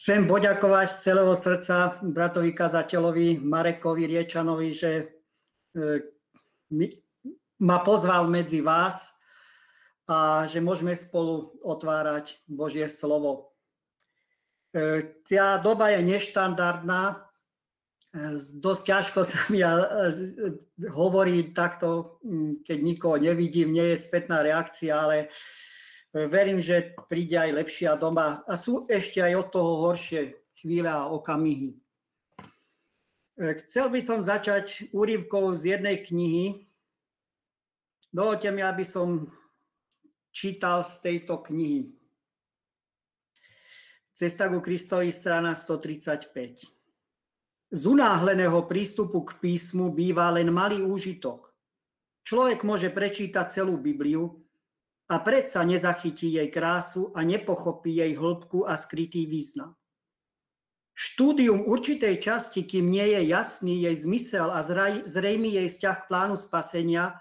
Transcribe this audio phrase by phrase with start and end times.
[0.00, 5.04] Chcem poďakovať z celého srdca bratovi kazateľovi Marekovi Riečanovi, že e,
[7.60, 9.20] ma pozval medzi vás
[10.08, 13.52] a že môžeme spolu otvárať Božie slovo.
[14.72, 19.60] E, tá doba je neštandardná, e, dosť ťažko sa mi
[20.96, 22.16] hovorí takto,
[22.64, 25.28] keď nikoho nevidím, nie je spätná reakcia, ale
[26.12, 31.06] verím, že príde aj lepšia doba a sú ešte aj od toho horšie chvíle a
[31.06, 31.78] okamihy.
[33.38, 36.66] E, chcel by som začať úryvkou z jednej knihy.
[38.10, 39.30] Dovolte mi, aby som
[40.34, 41.94] čítal z tejto knihy.
[44.12, 46.68] Cesta ku Kristovi, strana 135.
[47.70, 51.54] Z unáhleného prístupu k písmu býva len malý úžitok.
[52.26, 54.39] Človek môže prečítať celú Bibliu,
[55.10, 59.74] a predsa nezachytí jej krásu a nepochopí jej hĺbku a skrytý význam.
[60.94, 64.62] Štúdium určitej časti, kým nie je jasný jej zmysel a
[65.02, 67.18] zrejmý jej vzťah k plánu spasenia,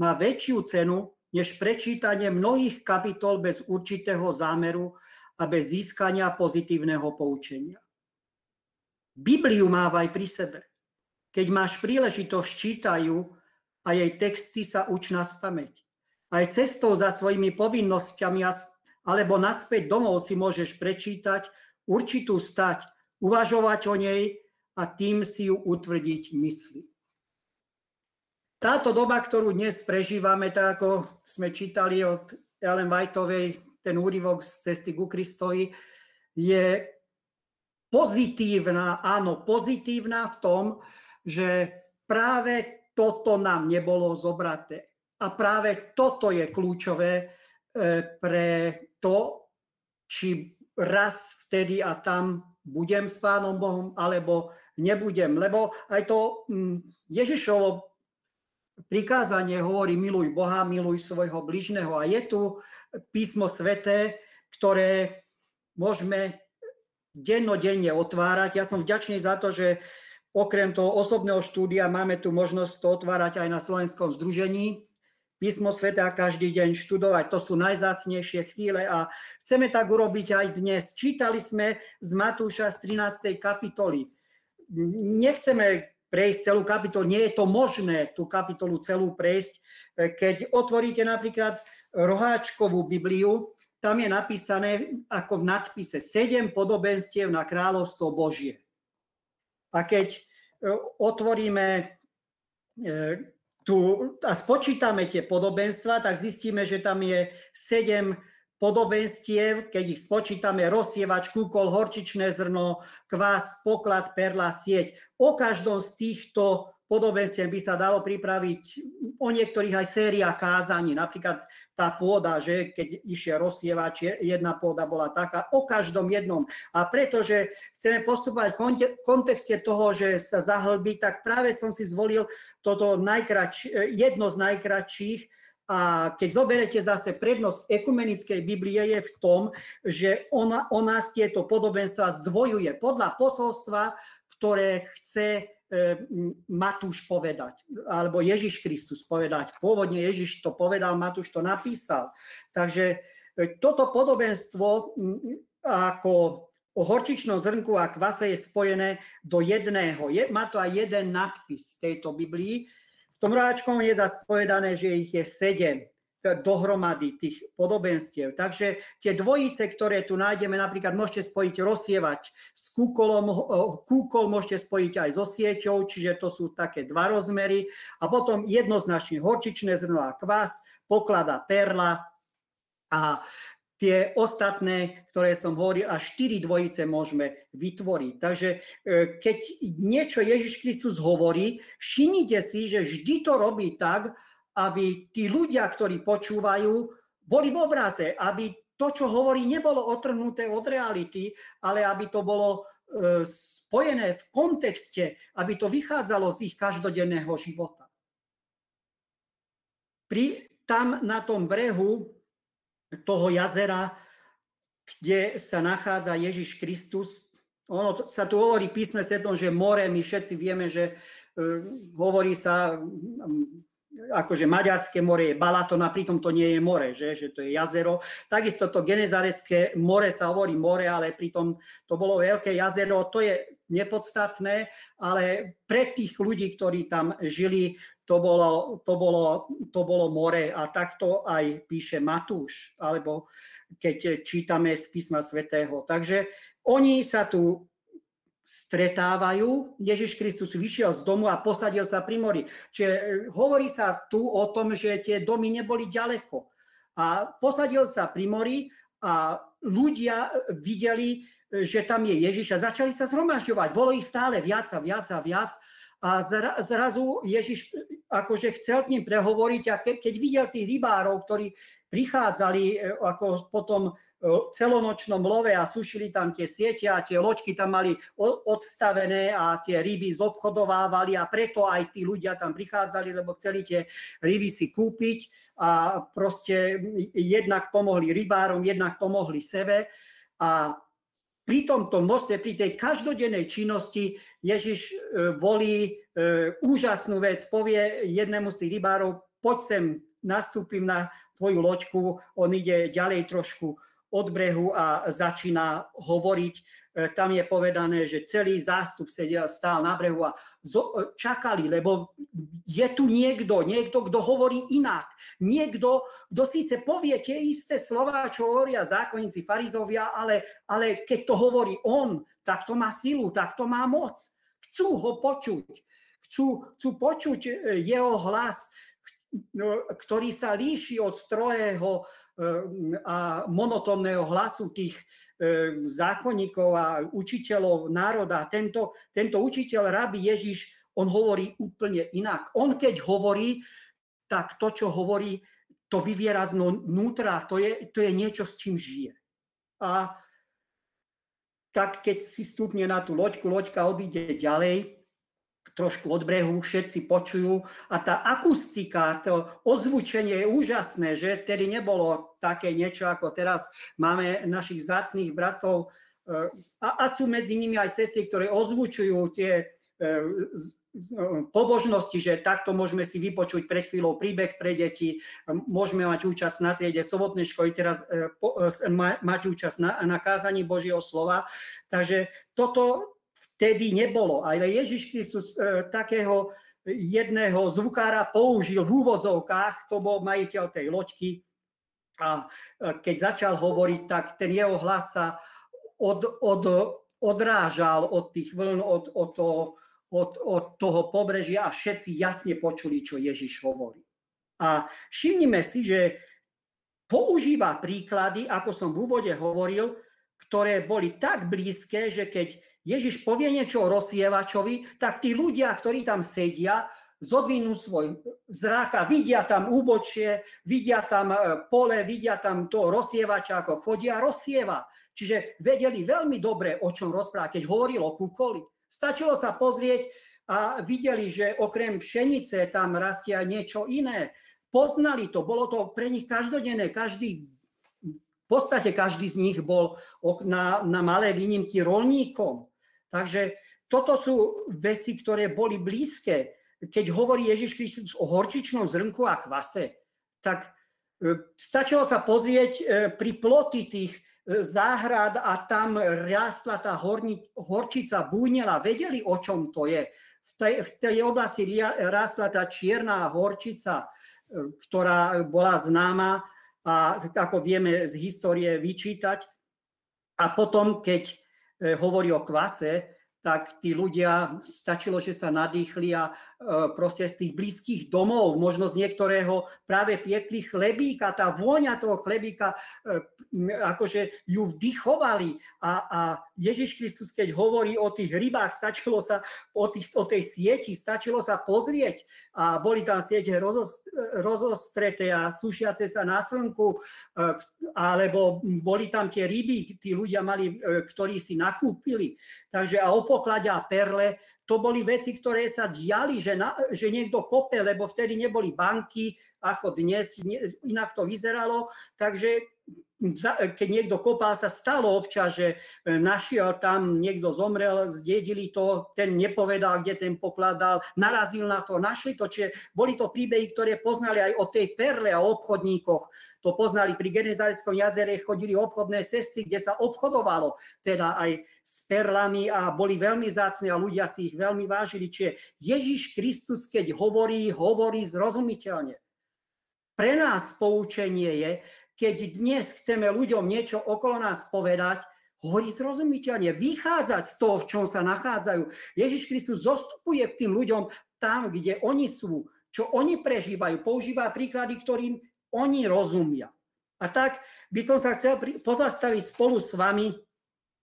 [0.00, 4.96] má väčšiu cenu než prečítanie mnohých kapitol bez určitého zámeru
[5.36, 7.76] a bez získania pozitívneho poučenia.
[9.12, 10.60] Bibliu mávaj pri sebe.
[11.32, 13.16] Keď máš príležitosť, čítajú
[13.84, 15.85] a jej texty sa uč na spameť.
[16.30, 18.42] Aj cestou za svojimi povinnosťami
[19.06, 21.46] alebo naspäť domov si môžeš prečítať
[21.86, 22.82] určitú stať,
[23.22, 24.42] uvažovať o nej
[24.76, 26.82] a tým si ju utvrdiť mysli.
[28.56, 34.72] Táto doba, ktorú dnes prežívame, tak ako sme čítali od Ellen Whiteovej, ten úryvok z
[34.72, 35.70] cesty ku Kristovi,
[36.34, 36.82] je
[37.86, 40.64] pozitívna, áno, pozitívna v tom,
[41.22, 41.70] že
[42.08, 44.95] práve toto nám nebolo zobraté.
[45.16, 47.24] A práve toto je kľúčové e,
[48.20, 48.48] pre
[49.00, 49.48] to,
[50.04, 55.40] či raz vtedy a tam budem s Pánom Bohom, alebo nebudem.
[55.40, 57.96] Lebo aj to mm, Ježišovo
[58.92, 61.96] prikázanie hovorí miluj Boha, miluj svojho bližného.
[61.96, 62.40] A je tu
[63.08, 64.20] písmo sveté,
[64.52, 65.24] ktoré
[65.80, 66.44] môžeme
[67.16, 68.60] dennodenne otvárať.
[68.60, 69.80] Ja som vďačný za to, že
[70.36, 74.84] okrem toho osobného štúdia máme tu možnosť to otvárať aj na Slovenskom združení
[75.36, 77.24] písmo sveta každý deň študovať.
[77.32, 79.08] To sú najzácnejšie chvíle a
[79.44, 80.96] chceme tak urobiť aj dnes.
[80.96, 83.36] Čítali sme z Matúša z 13.
[83.36, 84.08] kapitoly.
[85.20, 89.54] Nechceme prejsť celú kapitolu, nie je to možné tú kapitolu celú prejsť.
[89.96, 91.60] Keď otvoríte napríklad
[91.92, 93.52] roháčkovú Bibliu,
[93.84, 94.70] tam je napísané
[95.12, 98.58] ako v nadpise 7 podobenstiev na kráľovstvo Božie.
[99.76, 100.20] A keď e,
[100.96, 101.84] otvoríme e,
[103.66, 108.14] tu, a spočítame tie podobenstva, tak zistíme, že tam je sedem
[108.56, 114.96] podobenstiev, keď ich spočítame, rozsievač, kúkol, horčičné zrno, kvás, poklad, perla, sieť.
[115.20, 118.64] O každom z týchto podobenstiev by sa dalo pripraviť
[119.18, 120.94] o niektorých aj séria kázaní.
[120.94, 121.42] Napríklad
[121.76, 126.48] tá pôda, že keď išiel rozsievač, jedna pôda bola taká, o každom jednom.
[126.72, 128.60] A pretože chceme postupovať v
[129.04, 132.24] kontexte toho, že sa zahlbí, tak práve som si zvolil
[132.64, 135.22] toto najkrač, jedno z najkračších,
[135.66, 139.42] a keď zoberete zase prednosť ekumenickej Biblie je v tom,
[139.82, 143.98] že ona, ona tieto podobenstva zdvojuje podľa posolstva,
[144.38, 145.55] ktoré chce
[146.46, 147.58] Matúš povedať,
[147.90, 149.50] alebo Ježiš Kristus povedať.
[149.58, 152.14] Pôvodne Ježiš to povedal, Matúš to napísal.
[152.54, 152.96] Takže e,
[153.58, 154.94] toto podobenstvo
[155.66, 156.12] ako
[156.76, 160.12] o horčičnom zrnku a kvase je spojené do jedného.
[160.12, 162.68] Je, má to aj jeden nadpis tejto Biblii.
[163.16, 165.88] V tom ráčkom je zase povedané, že ich je sedem
[166.34, 168.34] dohromady tých podobenstiev.
[168.34, 172.22] Takže tie dvojice, ktoré tu nájdeme, napríklad môžete spojiť rozsievať
[172.56, 173.26] s kúkolom,
[173.86, 177.70] kúkol môžete spojiť aj so sieťou, čiže to sú také dva rozmery.
[178.02, 180.50] A potom jednoznačne horčičné zrno a kvás,
[180.90, 182.02] poklada perla
[182.90, 183.22] a
[183.76, 188.14] tie ostatné, ktoré som hovoril, až štyri dvojice môžeme vytvoriť.
[188.16, 188.58] Takže e,
[189.20, 189.38] keď
[189.76, 194.16] niečo Ježiš Kristus hovorí, všimnite si, že vždy to robí tak,
[194.56, 196.74] aby tí ľudia, ktorí počúvajú,
[197.26, 201.32] boli v obraze, aby to, čo hovorí, nebolo otrhnuté od reality,
[201.64, 207.88] ale aby to bolo e, spojené v kontexte, aby to vychádzalo z ich každodenného života.
[210.06, 212.14] Pri, tam na tom brehu
[213.02, 213.96] toho jazera,
[214.86, 217.26] kde sa nachádza Ježiš Kristus,
[217.66, 220.94] ono sa tu hovorí písme svetom, že more, my všetci vieme, že e,
[221.98, 222.78] hovorí sa
[223.96, 227.56] akože Maďarské more je Balaton a pritom to nie je more, že, že to je
[227.56, 228.00] jazero.
[228.28, 231.56] Takisto to Genezarecké more sa hovorí more, ale pritom
[231.88, 233.08] to bolo veľké jazero.
[233.08, 234.70] To je nepodstatné,
[235.02, 237.74] ale pre tých ľudí, ktorí tam žili,
[238.06, 243.26] to bolo, to bolo, to bolo more a takto aj píše Matúš, alebo
[243.74, 245.82] keď čítame z písma svätého.
[245.82, 246.30] Takže
[246.70, 247.66] oni sa tu
[248.46, 249.74] stretávajú.
[249.82, 252.42] Ježiš Kristus vyšiel z domu a posadil sa pri mori.
[252.70, 253.02] Čiže e,
[253.34, 256.46] hovorí sa tu o tom, že tie domy neboli ďaleko.
[257.02, 258.56] A posadil sa pri mori
[259.02, 260.30] a ľudia
[260.62, 263.68] videli, e, že tam je Ježiš a začali sa zhromažďovať.
[263.74, 265.50] Bolo ich stále viac a viac a viac.
[266.04, 266.20] A
[266.60, 271.50] zrazu Ježiš e, akože chcel k ním prehovoriť a keď videl tých rybárov, ktorí
[271.90, 273.96] prichádzali ako potom
[274.56, 277.92] celonočnom love a sušili tam tie siete a tie loďky tam mali
[278.48, 283.84] odstavené a tie ryby zobchodovávali a preto aj tí ľudia tam prichádzali, lebo chceli tie
[284.24, 285.18] ryby si kúpiť
[285.60, 286.80] a proste
[287.12, 289.92] jednak pomohli rybárom, jednak pomohli sebe
[290.40, 290.72] a
[291.46, 294.94] pri tomto množstve, pri tej každodennej činnosti Ježiš e,
[295.38, 295.90] volí e,
[296.58, 299.84] úžasnú vec, povie jednému z tých rybárov, poď sem,
[300.26, 301.06] nastúpim na
[301.38, 303.78] tvoju loďku, on ide ďalej trošku
[304.10, 306.54] od brehu a začína hovoriť.
[306.54, 306.62] E,
[307.12, 310.36] tam je povedané, že celý zástup sedel, stál na brehu a e,
[311.18, 312.14] čakali, lebo
[312.66, 315.10] je tu niekto, niekto, kto hovorí inak.
[315.42, 321.34] Niekto, kto síce povie tie isté slova, čo hovoria zákonníci farizovia, ale, ale keď to
[321.34, 324.22] hovorí on, tak to má silu, tak to má moc.
[324.70, 325.74] Chcú ho počuť.
[326.26, 328.70] Chcú, chcú počuť e, jeho hlas,
[329.52, 332.06] no, ktorý sa líši od strojého
[333.04, 335.04] a monotónneho hlasu tých e,
[335.88, 338.44] zákonníkov a učiteľov národa.
[338.52, 342.52] Tento, tento učiteľ, rabi Ježiš, on hovorí úplne inak.
[342.56, 343.60] On keď hovorí,
[344.28, 345.40] tak to, čo hovorí,
[345.86, 349.12] to vyviera znútra, to je, to je niečo, s čím žije.
[349.80, 350.12] A
[351.70, 354.95] tak keď si stupne na tú loďku, loďka odíde ďalej,
[355.76, 357.60] trošku od brehu, všetci počujú.
[357.92, 361.36] A tá akustika, to ozvučenie je úžasné, že?
[361.44, 363.68] Tedy nebolo také niečo, ako teraz
[364.00, 365.92] máme našich zácných bratov.
[366.24, 366.48] Eh,
[366.80, 369.68] a, a sú medzi nimi aj sestry, ktoré ozvučujú tie
[370.00, 370.24] eh,
[371.52, 375.20] pobožnosti, že takto môžeme si vypočuť pred chvíľou príbeh pre deti,
[375.68, 378.08] môžeme mať účasť na triede sobotnej školy, teraz
[379.20, 381.44] mať účasť na, na kázaní Božieho slova.
[381.92, 383.15] Takže toto
[383.56, 384.44] vtedy nebolo.
[384.44, 386.52] Ale Ježiš Kristus e, takého
[386.86, 391.42] jedného zvukára použil v úvodzovkách, to bol majiteľ tej loďky.
[392.20, 395.40] A e, keď začal hovoriť, tak ten jeho hlas sa
[395.98, 396.62] od, od,
[397.24, 399.80] odrážal od tých vln, od, od, toho,
[400.12, 404.04] od, od toho pobrežia a všetci jasne počuli, čo Ježiš hovorí.
[404.60, 406.20] A všimnime si, že
[407.04, 409.96] používa príklady, ako som v úvode hovoril,
[410.44, 416.06] ktoré boli tak blízke, že keď Ježiš povie niečo o rozsievačovi, tak tí ľudia, ktorí
[416.06, 422.68] tam sedia, zodvinú svoj zrák a vidia tam úbočie, vidia tam e, pole, vidia tam
[422.68, 424.84] to rozsievača, ako chodia a rozsieva.
[425.16, 428.60] Čiže vedeli veľmi dobre, o čom rozpráva, keď hovoril o kukoli.
[428.84, 430.12] Stačilo sa pozrieť
[430.52, 434.36] a videli, že okrem pšenice tam rastie aj niečo iné.
[434.68, 437.48] Poznali to, bolo to pre nich každodenné, každý
[438.46, 439.98] v podstate každý z nich bol
[440.46, 442.70] na, na malé výnimky rolníkom.
[443.10, 443.58] Takže
[443.90, 444.34] toto sú
[444.70, 446.54] veci, ktoré boli blízke.
[446.78, 449.98] Keď hovorí Ježiš Kristus o horčičnom zrnku a kvase,
[450.38, 450.70] tak
[451.18, 454.20] e, stačilo sa pozrieť e, pri ploty tých e,
[454.62, 460.06] záhrad a tam rástla tá horni, horčica, búnela, vedeli, o čom to je.
[460.06, 464.06] V tej, v tej oblasti rástla tá čierna horčica,
[464.86, 466.46] ktorá bola známa
[466.86, 469.42] a ako vieme z histórie vyčítať.
[470.38, 471.34] A potom, keď
[471.98, 476.30] hovorí o kvase, tak tí ľudia stačilo, že sa nadýchli a
[476.96, 482.74] proste z tých blízkych domov, možno z niektorého práve piekli chlebíka, tá vôňa toho chlebíka,
[483.04, 483.20] e,
[483.84, 486.20] akože ju vdychovali a, a
[486.56, 489.44] Ježiš Kristus, keď hovorí o tých rybách, stačilo sa
[489.76, 492.24] o, tých, o tej sieti, stačilo sa pozrieť
[492.56, 493.52] a boli tam siete
[494.40, 496.96] rozostreté a sušiace sa na slnku,
[497.36, 497.52] e,
[497.94, 502.36] alebo boli tam tie ryby, tí ľudia mali, ktorí si nakúpili.
[502.72, 507.08] Takže a opo poklade a perle, to boli veci, ktoré sa diali, že, na, že
[507.08, 510.36] niekto kope, lebo vtedy neboli banky, ako dnes,
[510.82, 511.86] inak to vyzeralo.
[512.18, 512.75] Takže
[513.16, 515.76] keď niekto kopal, sa stalo občas, že e,
[516.20, 522.36] našiel tam, niekto zomrel, zdedili to, ten nepovedal, kde ten pokladal, narazil na to, našli
[522.36, 522.44] to.
[522.44, 526.24] Čiže boli to príbehy, ktoré poznali aj o tej perle a obchodníkoch.
[526.60, 532.68] To poznali pri Genezareckom jazere, chodili obchodné cesty, kde sa obchodovalo teda aj s perlami
[532.68, 535.32] a boli veľmi zácne a ľudia si ich veľmi vážili.
[535.32, 539.16] Čiže Ježiš Kristus, keď hovorí, hovorí zrozumiteľne.
[540.16, 541.72] Pre nás poučenie je,
[542.16, 545.20] keď dnes chceme ľuďom niečo okolo nás povedať,
[545.60, 548.88] hovorí zrozumiteľne, vychádzať z toho, v čom sa nachádzajú.
[549.16, 551.08] Ježiš Kristus zostupuje k tým ľuďom
[551.40, 555.34] tam, kde oni sú, čo oni prežívajú, používa príklady, ktorým
[555.76, 556.72] oni rozumia.
[557.20, 560.36] A tak by som sa chcel pozastaviť spolu s vami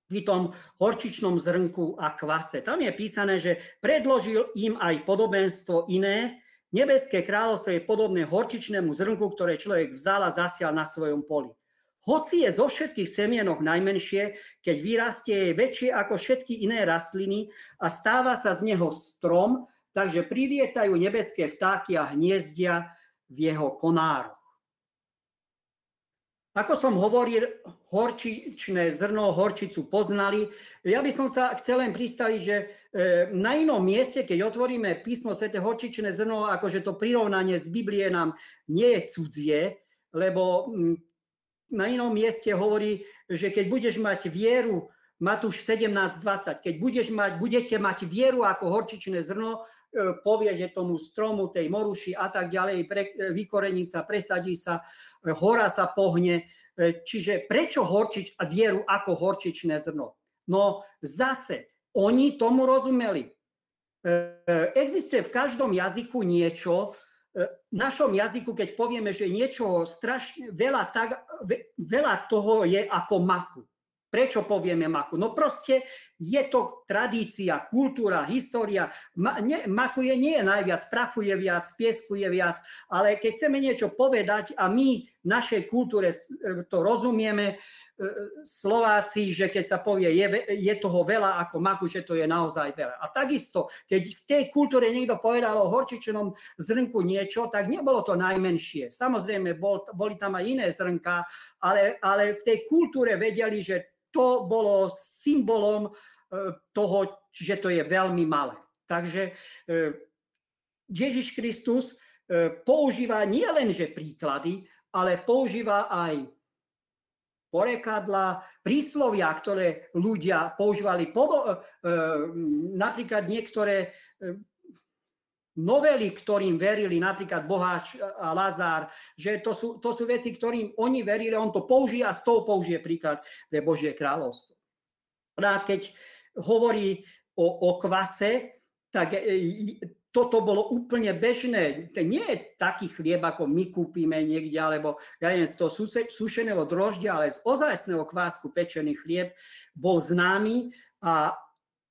[0.06, 2.62] pri tom horčičnom zrnku a kvase.
[2.62, 6.43] Tam je písané, že predložil im aj podobenstvo iné,
[6.74, 11.54] Nebeské kráľovstvo je podobné horčičnému zrnku, ktoré človek vzal a zasial na svojom poli.
[12.04, 17.48] Hoci je zo všetkých semienok najmenšie, keď vyrastie je väčšie ako všetky iné rastliny
[17.80, 22.92] a stáva sa z neho strom, takže prilietajú nebeské vtáky a hniezdia
[23.32, 24.43] v jeho konároch.
[26.54, 27.50] Ako som hovoril,
[27.90, 30.46] horčičné zrno, horčicu poznali.
[30.86, 32.66] Ja by som sa chcel len pristaviť, že e,
[33.34, 38.38] na inom mieste, keď otvoríme písmo Svete horčičné zrno, akože to prirovnanie z Biblie nám
[38.70, 39.62] nie je cudzie,
[40.14, 40.70] lebo
[41.74, 47.76] na inom mieste hovorí, že keď budeš mať vieru, Matúš 17.20, keď budeš mať, budete
[47.82, 53.14] mať vieru ako horčičné zrno, e, poviete tomu stromu, tej moruši a tak ďalej, pre,
[53.14, 54.82] e, vykorení sa, presadí sa,
[55.24, 56.50] hora sa pohne.
[56.74, 60.18] E, čiže prečo horčič a vieru ako horčičné zrno?
[60.50, 63.30] No zase, oni tomu rozumeli.
[63.30, 63.34] E,
[64.74, 66.98] existuje v každom jazyku niečo,
[67.38, 71.22] e, v našom jazyku, keď povieme, že niečo strašne veľa, tak,
[71.78, 73.62] veľa toho je ako maku.
[74.14, 75.18] Prečo povieme maku?
[75.18, 75.90] No proste
[76.22, 78.86] je to tradícia, kultúra, história.
[79.18, 82.62] Ma, ne, maku je nie je najviac, prachu je viac, piesku je viac,
[82.94, 86.18] ale keď chceme niečo povedať a my našej kultúre e,
[86.68, 87.56] to rozumieme, e,
[88.44, 92.76] Slováci, že keď sa povie, je, je toho veľa ako maku, že to je naozaj
[92.76, 93.00] veľa.
[93.00, 98.20] A takisto, keď v tej kultúre niekto povedal o horčičnom zrnku niečo, tak nebolo to
[98.20, 98.92] najmenšie.
[98.92, 101.24] Samozrejme, bol, boli tam aj iné zrnka,
[101.64, 105.92] ale, ale v tej kultúre vedeli, že to bolo symbolom e,
[106.76, 108.54] toho, že to je veľmi malé.
[108.86, 109.32] Takže e,
[110.86, 111.98] Ježiš Kristus
[112.30, 116.30] e, používa nie len že príklady, ale používa aj
[117.54, 121.14] porekadla, príslovia, ktoré ľudia používali.
[122.74, 123.94] napríklad niektoré
[125.62, 131.06] novely, ktorým verili, napríklad Boháč a Lazár, že to sú, to sú veci, ktorým oni
[131.06, 134.58] verili, on to použije a z toho použije príklad pre Božie kráľovstvo.
[135.38, 135.94] A keď
[136.42, 137.06] hovorí
[137.38, 139.22] o, o kvase, tak e,
[140.14, 141.90] toto bolo úplne bežné.
[142.06, 145.74] Nie je taký chlieb, ako my kúpime niekde, alebo ja neviem, z toho
[146.08, 149.34] sušeného droždia, ale z ozajstného kvásku pečený chlieb
[149.74, 150.70] bol známy
[151.02, 151.34] a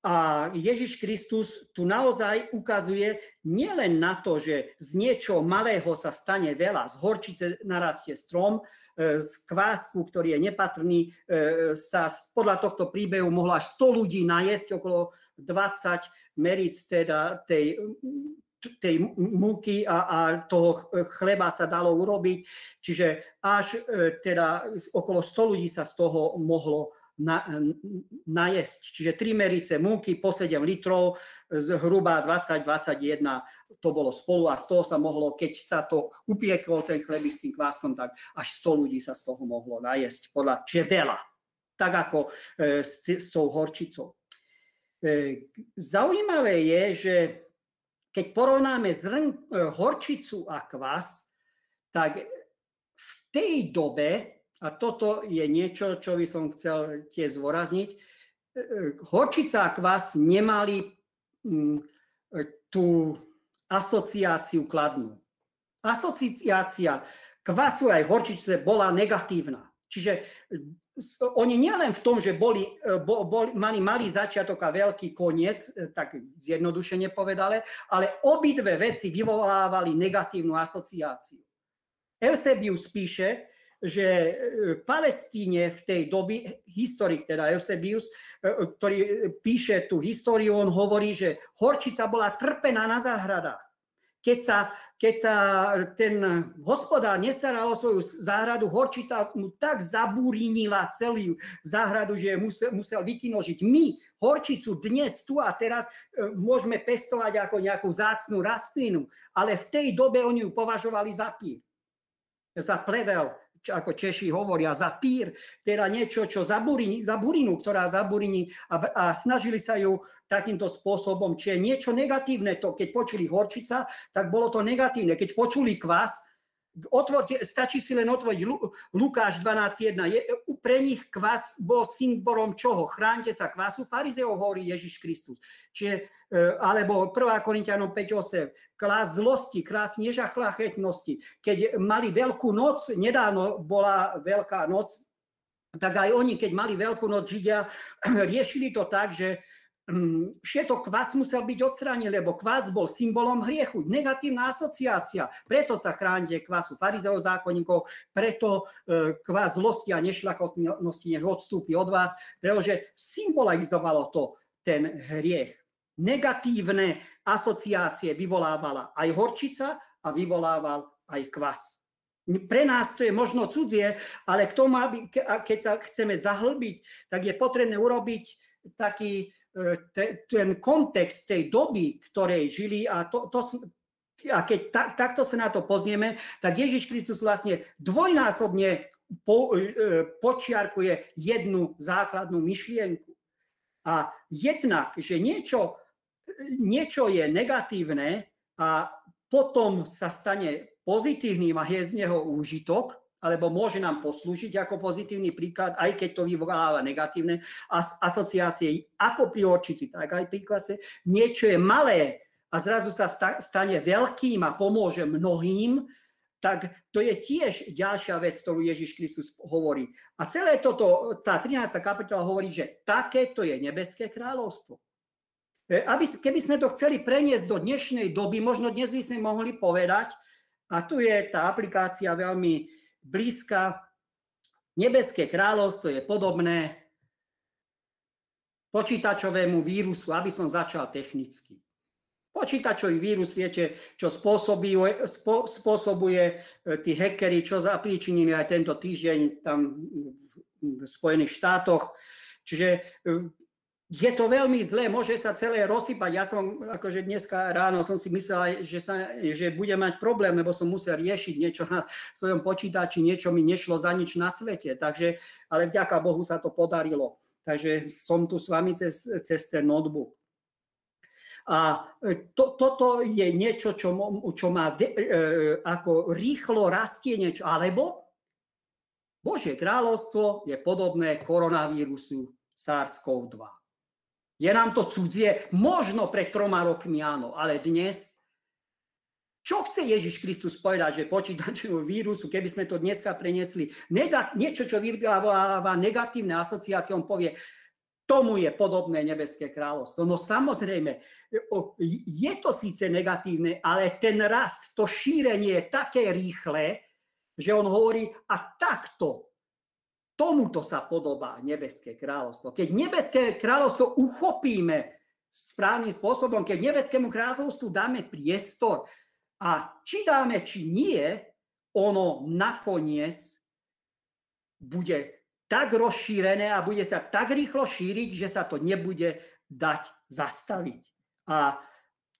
[0.03, 6.51] a Ježiš Kristus tu naozaj ukazuje nielen na to, že z niečoho malého sa stane
[6.59, 11.09] veľa, z horčice narastie strom, e, z kvásku, ktorý je nepatrný, e,
[11.79, 17.77] sa podľa tohto príbehu mohlo až 100 ľudí najesť, okolo 20 meric teda tej
[18.79, 20.87] tej múky a, a toho
[21.19, 22.39] chleba sa dalo urobiť.
[22.79, 23.07] Čiže
[23.43, 27.45] až e, teda okolo 100 ľudí sa z toho mohlo na,
[28.25, 28.81] najesť.
[28.89, 31.19] Čiže 3 merice múky po 7 litrov,
[31.51, 33.21] zhruba 20-21
[33.83, 37.43] to bolo spolu a z toho sa mohlo, keď sa to upiekol ten chleby s
[37.43, 40.31] tým kvásom, tak až 100 ľudí sa z toho mohlo najesť.
[40.31, 41.17] Podľa, čiže veľa.
[41.73, 42.29] Tak ako e,
[42.85, 44.22] s, s tou horčicou.
[45.03, 47.15] E, zaujímavé je, že
[48.15, 49.35] keď porovnáme zrn, e,
[49.75, 51.27] horčicu a kvas,
[51.91, 52.23] tak
[52.95, 57.89] v tej dobe a toto je niečo, čo by som chcel tiež zvorazniť.
[57.91, 57.97] E,
[59.11, 60.87] horčica a kvas nemali
[61.43, 61.77] mm,
[62.71, 63.19] tú
[63.67, 65.19] asociáciu kladnú.
[65.83, 67.03] Asociácia
[67.43, 69.67] kvasu aj horčice bola negatívna.
[69.91, 70.23] Čiže
[71.35, 76.13] oni nielen v tom, že boli, e, boli, mali malý začiatok a veľký koniec, tak
[76.37, 81.41] zjednodušene povedale, ale obidve veci vyvolávali negatívnu asociáciu.
[82.21, 83.49] Eusebius píše,
[83.83, 84.31] že e,
[84.79, 88.13] v Palestíne v tej doby, historik teda Eusebius, e,
[88.77, 88.97] ktorý
[89.43, 93.62] píše tú históriu, on hovorí, že horčica bola trpená na záhradách.
[94.23, 94.57] Keď sa,
[94.95, 95.35] keď sa
[95.99, 96.15] ten
[96.63, 101.35] hospodár nestaral o svoju záhradu, horčita mu tak zabúrinila celú
[101.67, 103.59] záhradu, že musel, musel vykinožiť.
[103.67, 109.03] My horčicu dnes tu a teraz e, môžeme pestovať ako nejakú zácnú rastlinu,
[109.35, 111.59] ale v tej dobe oni ju považovali za pír,
[112.55, 113.35] za plevel,
[113.69, 115.31] ako Češi hovoria, za pír,
[115.63, 121.37] teda niečo, čo zaburí, za burinu, ktorá zaburini a, a snažili sa ju takýmto spôsobom,
[121.37, 125.13] či je niečo negatívne to, keď počuli horčica, tak bolo to negatívne.
[125.13, 126.32] Keď počuli kvas,
[126.73, 128.49] Otvorte, stačí si len otvoriť
[128.97, 129.93] Lukáš 12.1.
[130.09, 130.21] Je,
[130.57, 132.89] pre nich kvas bol symbolom čoho?
[132.89, 133.85] Chránte sa kvasu.
[133.85, 135.37] Farizeov hovorí Ježiš Kristus.
[135.69, 137.45] Čiže, e, alebo 1.
[137.45, 138.49] Korintianom 5.8.
[138.73, 141.21] Klas zlosti, krás nežachlachetnosti.
[141.45, 144.97] Keď mali veľkú noc, nedávno bola veľká noc,
[145.77, 147.69] tak aj oni, keď mali veľkú noc Židia,
[148.33, 149.41] riešili to tak, že
[149.83, 155.27] Mm, všetko kvas musel byť odstránený, lebo kvas bol symbolom hriechu, negatívna asociácia.
[155.43, 161.91] Preto sa chránite kvasu farizeov zákonníkov, preto e, kvas zlosti a nešľachotnosti nech odstúpi od
[161.91, 165.51] vás, pretože symbolizovalo to ten hriech.
[165.99, 171.82] Negatívne asociácie vyvolávala aj horčica a vyvolával aj kvas.
[172.23, 175.11] Pre nás to je možno cudzie, ale k tomu, aby,
[175.43, 178.23] keď sa chceme zahlbiť, tak je potrebné urobiť
[178.79, 179.27] taký
[179.93, 183.69] te, ten kontext tej doby, ktorej žili a to, to
[184.31, 188.87] a keď ta, takto sa na to pozrieme, tak Ježiš Kristus vlastne dvojnásobne
[189.27, 189.75] po, e,
[190.23, 193.11] počiarkuje jednu základnú myšlienku.
[193.83, 195.75] A jednak, že niečo,
[196.55, 198.87] niečo je negatívne a
[199.27, 205.31] potom sa stane pozitívnym a je z neho úžitok, alebo môže nám poslúžiť ako pozitívny
[205.31, 207.39] príklad, aj keď to vyvoláva negatívne
[208.03, 210.83] asociácie, ako pri orčici, tak aj pri klase.
[211.07, 212.19] Niečo je malé
[212.51, 213.07] a zrazu sa
[213.39, 215.87] stane veľkým a pomôže mnohým,
[216.43, 219.87] tak to je tiež ďalšia vec, ktorú Ježiš Kristus hovorí.
[220.19, 221.71] A celé toto, tá 13.
[221.79, 224.75] kapitola hovorí, že takéto je nebeské kráľovstvo.
[225.71, 229.55] E, aby, keby sme to chceli preniesť do dnešnej doby, možno dnes by sme mohli
[229.55, 230.11] povedať,
[230.73, 232.65] a tu je tá aplikácia veľmi
[233.05, 233.77] blízka.
[234.73, 236.89] Nebeské kráľovstvo je podobné
[238.73, 241.61] počítačovému vírusu, aby som začal technicky.
[242.33, 246.33] Počítačový vírus, viete, čo spôsobuje, spô, spôsobuje e,
[246.81, 249.77] tí hackery, čo zapríčinili aj tento týždeň tam
[250.57, 251.93] v Spojených štátoch.
[252.41, 252.79] Čiže e,
[253.93, 256.11] je to veľmi zlé, môže sa celé rozsypať.
[256.17, 260.49] Ja som, akože dneska ráno som si myslel, že, sa, že budem mať problém, lebo
[260.49, 261.85] som musel riešiť niečo na
[262.17, 264.73] svojom počítači, niečo mi nešlo za nič na svete.
[264.81, 265.21] Takže,
[265.53, 267.21] ale vďaka Bohu sa to podarilo.
[267.45, 270.17] Takže som tu s vami cez, cez ten notebook.
[271.53, 271.85] A
[272.33, 273.93] to, toto je niečo, čo,
[274.33, 274.89] čo má e,
[275.61, 278.09] ako rýchlo rastie niečo, alebo
[279.21, 283.62] Božie kráľovstvo je podobné koronavírusu SARS-CoV-2.
[284.43, 285.47] Je nám to cudzie?
[285.55, 288.19] Možno pred troma rokmi áno, ale dnes?
[289.39, 293.71] Čo chce Ježiš Kristus povedať, že počítačovú vírusu, keby sme to dneska prenesli,
[294.35, 297.31] niečo, čo vyvoláva negatívne asociácie, on povie,
[298.03, 300.03] tomu je podobné nebeské kráľovstvo.
[300.03, 300.91] No samozrejme,
[302.03, 306.83] je to síce negatívne, ale ten rast, to šírenie je také rýchle,
[307.39, 309.32] že on hovorí, a takto
[310.13, 312.53] Tomuto sa podobá nebeské kráľovstvo.
[312.53, 314.93] Keď nebeské kráľovstvo uchopíme
[315.33, 318.85] správnym spôsobom, keď nebeskému kráľovstvu dáme priestor
[319.41, 321.01] a či dáme, či nie,
[321.73, 323.17] ono nakoniec
[324.61, 329.17] bude tak rozšírené a bude sa tak rýchlo šíriť, že sa to nebude
[329.49, 330.81] dať zastaviť.
[331.33, 331.57] A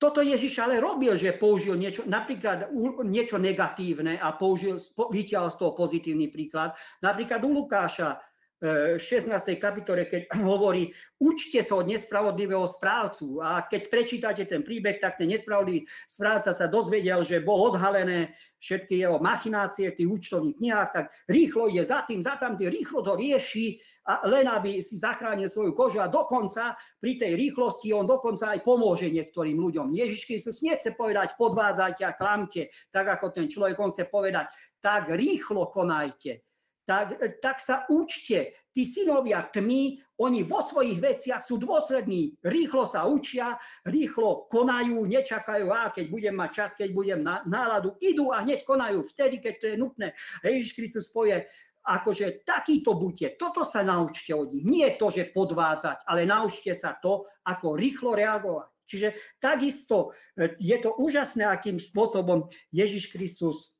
[0.03, 2.75] toto Ježiš ale robil, že použil niečo, napríklad
[3.07, 6.75] niečo negatívne a použil, vyťahol z toho pozitívny príklad.
[6.99, 8.19] Napríklad u Lukáša
[8.63, 9.59] 16.
[9.59, 10.87] kapitole, keď hovorí,
[11.19, 13.43] učte sa od nespravodlivého správcu.
[13.43, 18.31] A keď prečítate ten príbeh, tak ten nespravodlivý správca sa dozvedel, že bol odhalené
[18.63, 23.03] všetky jeho machinácie v tých účtovných knihách, tak rýchlo ide za tým, za tam, rýchlo
[23.03, 23.75] to rieši,
[24.07, 28.59] a len aby si zachránil svoju kožu a dokonca pri tej rýchlosti on dokonca aj
[28.63, 29.95] pomôže niektorým ľuďom.
[29.95, 34.51] Ježiš Kristus nechce povedať podvádzajte a klamte, tak ako ten človek, on chce povedať,
[34.83, 36.43] tak rýchlo konajte
[36.83, 38.55] tak, tak sa učte.
[38.75, 42.35] Tí synovia tmy, oni vo svojich veciach sú dôslední.
[42.43, 43.55] Rýchlo sa učia,
[43.87, 48.67] rýchlo konajú, nečakajú, a keď budem mať čas, keď budem na, náladu, idú a hneď
[48.67, 50.07] konajú vtedy, keď to je nutné.
[50.43, 51.43] Ježiš Kristus povie,
[51.83, 54.63] akože takýto buďte, toto sa naučte od nich.
[54.63, 58.71] Nie to, že podvádzať, ale naučte sa to, ako rýchlo reagovať.
[58.83, 63.72] Čiže takisto e, je to úžasné, akým spôsobom Ježiš Kristus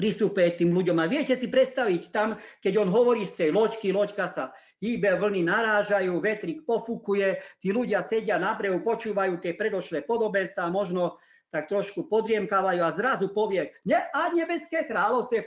[0.00, 0.96] prisúpe tým ľuďom.
[0.96, 5.44] A viete si predstaviť tam, keď on hovorí z tej loďky, loďka sa hýbe, vlny
[5.44, 12.06] narážajú, vetrik pofúkuje, tí ľudia sedia na brehu, počúvajú tie predošlé podobenstva, možno tak trošku
[12.06, 15.42] podriemkávajú a zrazu povie, ne, a nebeské kráľovstvo je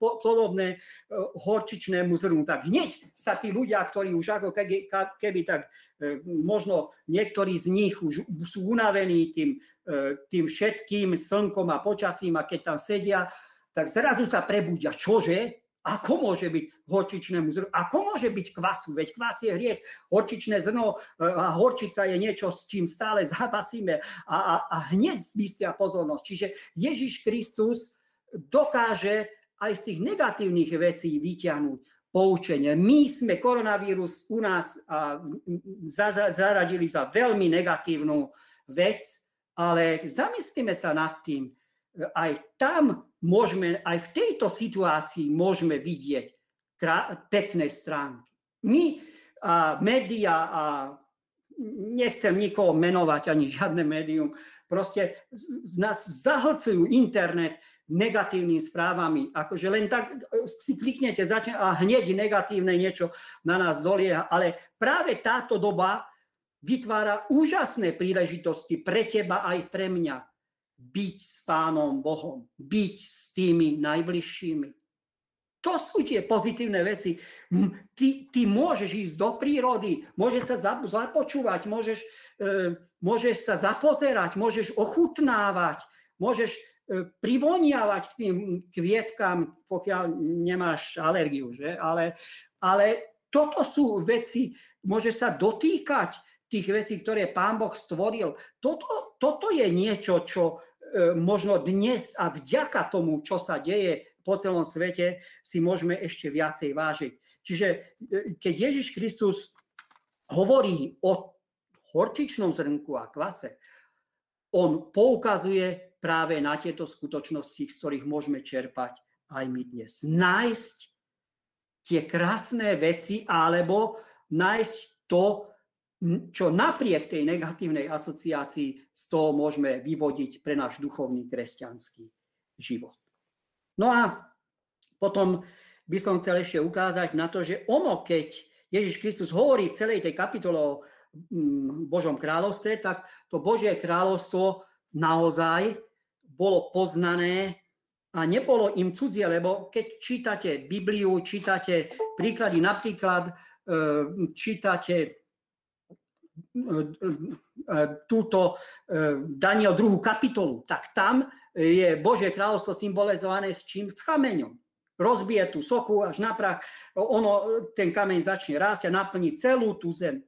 [0.00, 2.48] po, podobné uh, horčičnému zrnu.
[2.48, 4.88] Tak hneď sa tí ľudia, ktorí už ako keby,
[5.20, 11.68] keby tak uh, možno niektorí z nich už sú unavení tým, uh, tým všetkým slnkom
[11.68, 13.28] a počasím a keď tam sedia,
[13.74, 14.94] tak zrazu sa prebudia.
[14.94, 15.60] Čože?
[15.84, 17.68] Ako môže byť horčičnému zrnu?
[17.68, 18.96] Ako môže byť kvasu?
[18.96, 19.84] Veď kvas je hriech.
[20.08, 24.00] Horčičné zrno e, a horčica je niečo, s čím stále zápasíme.
[24.24, 26.24] A, a, a hneď zbystia pozornosť.
[26.24, 27.92] Čiže Ježiš Kristus
[28.32, 29.28] dokáže
[29.60, 32.72] aj z tých negatívnych vecí vyťahnuť poučenie.
[32.80, 35.20] My sme koronavírus u nás a,
[36.32, 38.32] zaradili za veľmi negatívnu
[38.72, 39.04] vec,
[39.58, 41.52] ale zamyslíme sa nad tým,
[42.14, 46.26] aj tam môžeme, aj v tejto situácii môžeme vidieť
[47.30, 48.28] pekné stránky.
[48.66, 48.98] My,
[49.44, 50.62] a média a
[51.94, 54.34] nechcem nikoho menovať ani žiadne médium,
[54.66, 55.22] proste
[55.64, 59.22] z nás zahlcujú internet negatívnymi správami.
[59.36, 60.16] Akože len tak
[60.48, 63.12] si kliknete začne, a hneď negatívne niečo
[63.44, 64.26] na nás dolieha.
[64.32, 66.08] Ale práve táto doba
[66.64, 70.33] vytvára úžasné príležitosti pre teba aj pre mňa
[70.78, 74.70] byť s Pánom Bohom, byť s tými najbližšími.
[75.64, 77.16] To sú tie pozitívne veci.
[77.96, 82.04] Ty, ty môžeš ísť do prírody, môžeš sa započúvať, môžeš,
[82.36, 85.80] e, môžeš sa zapozerať, môžeš ochutnávať,
[86.20, 86.60] môžeš e,
[87.16, 88.36] privoniavať k tým
[88.68, 91.80] kvietkám, pokiaľ nemáš alergiu, že?
[91.80, 92.12] Ale,
[92.60, 94.52] ale toto sú veci,
[94.84, 96.20] môže sa dotýkať
[96.54, 98.30] tých vecí, ktoré Pán Boh stvoril.
[98.62, 100.62] Toto, toto je niečo, čo
[100.94, 106.30] E, možno dnes a vďaka tomu, čo sa deje po celom svete, si môžeme ešte
[106.30, 107.12] viacej vážiť.
[107.42, 107.78] Čiže e,
[108.38, 109.50] keď Ježiš Kristus
[110.30, 111.34] hovorí o
[111.90, 113.58] horčičnom zrnku a kvase,
[114.54, 118.94] on poukazuje práve na tieto skutočnosti, z ktorých môžeme čerpať
[119.34, 120.06] aj my dnes.
[120.06, 120.78] Nájsť
[121.90, 123.98] tie krásne veci alebo
[124.30, 125.53] nájsť to,
[126.30, 132.04] čo napriek tej negatívnej asociácii z toho môžeme vyvodiť pre náš duchovný kresťanský
[132.60, 132.94] život.
[133.80, 134.20] No a
[135.00, 135.40] potom
[135.88, 138.36] by som chcel ešte ukázať na to, že ono, keď
[138.68, 140.72] Ježiš Kristus hovorí v celej tej kapitole o
[141.32, 144.64] mm, Božom kráľovstve, tak to Božie kráľovstvo
[145.00, 145.80] naozaj
[146.20, 147.64] bolo poznané
[148.14, 153.32] a nebolo im cudzie, lebo keď čítate Bibliu, čítate príklady, napríklad e,
[154.34, 155.23] čítate
[158.06, 158.54] túto e,
[159.26, 163.90] Daniel druhú kapitolu, tak tam je Božie kráľovstvo symbolizované s čím?
[163.90, 164.54] S kameňom.
[164.94, 166.62] Rozbije tú sochu až na prach,
[166.94, 170.22] ono, ten kameň začne rásť a naplní celú tú zem.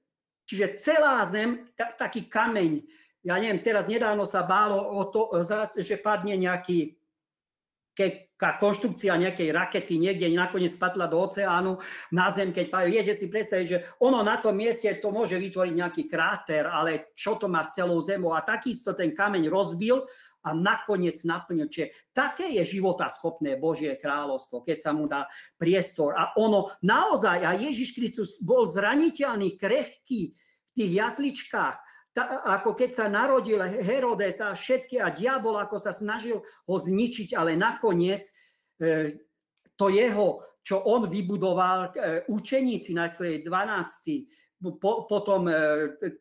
[0.46, 2.82] Čiže celá zem, taký kameň,
[3.22, 5.30] ja neviem, teraz nedávno sa bálo o to,
[5.78, 6.98] že padne nejaký
[7.96, 11.80] keď konštrukcia nejakej rakety niekde nakoniec spadla do oceánu
[12.12, 16.02] na Zem, keď viete si predstaviť, že ono na tom mieste to môže vytvoriť nejaký
[16.04, 20.04] kráter, ale čo to má s celou Zemou a takisto ten kameň rozbil
[20.44, 21.72] a nakoniec naplnil.
[21.72, 25.24] Čiže také je života schopné Božie kráľovstvo, keď sa mu dá
[25.56, 26.12] priestor.
[26.12, 31.76] A ono naozaj, a Ježiš Kristus bol zraniteľný, krehký v tých jasličkách,
[32.16, 37.36] ta, ako keď sa narodil Herodes a všetky a diabol, ako sa snažil ho zničiť,
[37.36, 38.24] ale nakoniec
[38.80, 39.20] e,
[39.76, 44.32] to jeho, čo on vybudoval, e, učeníci, najskôr 12,
[44.80, 45.54] po, potom e,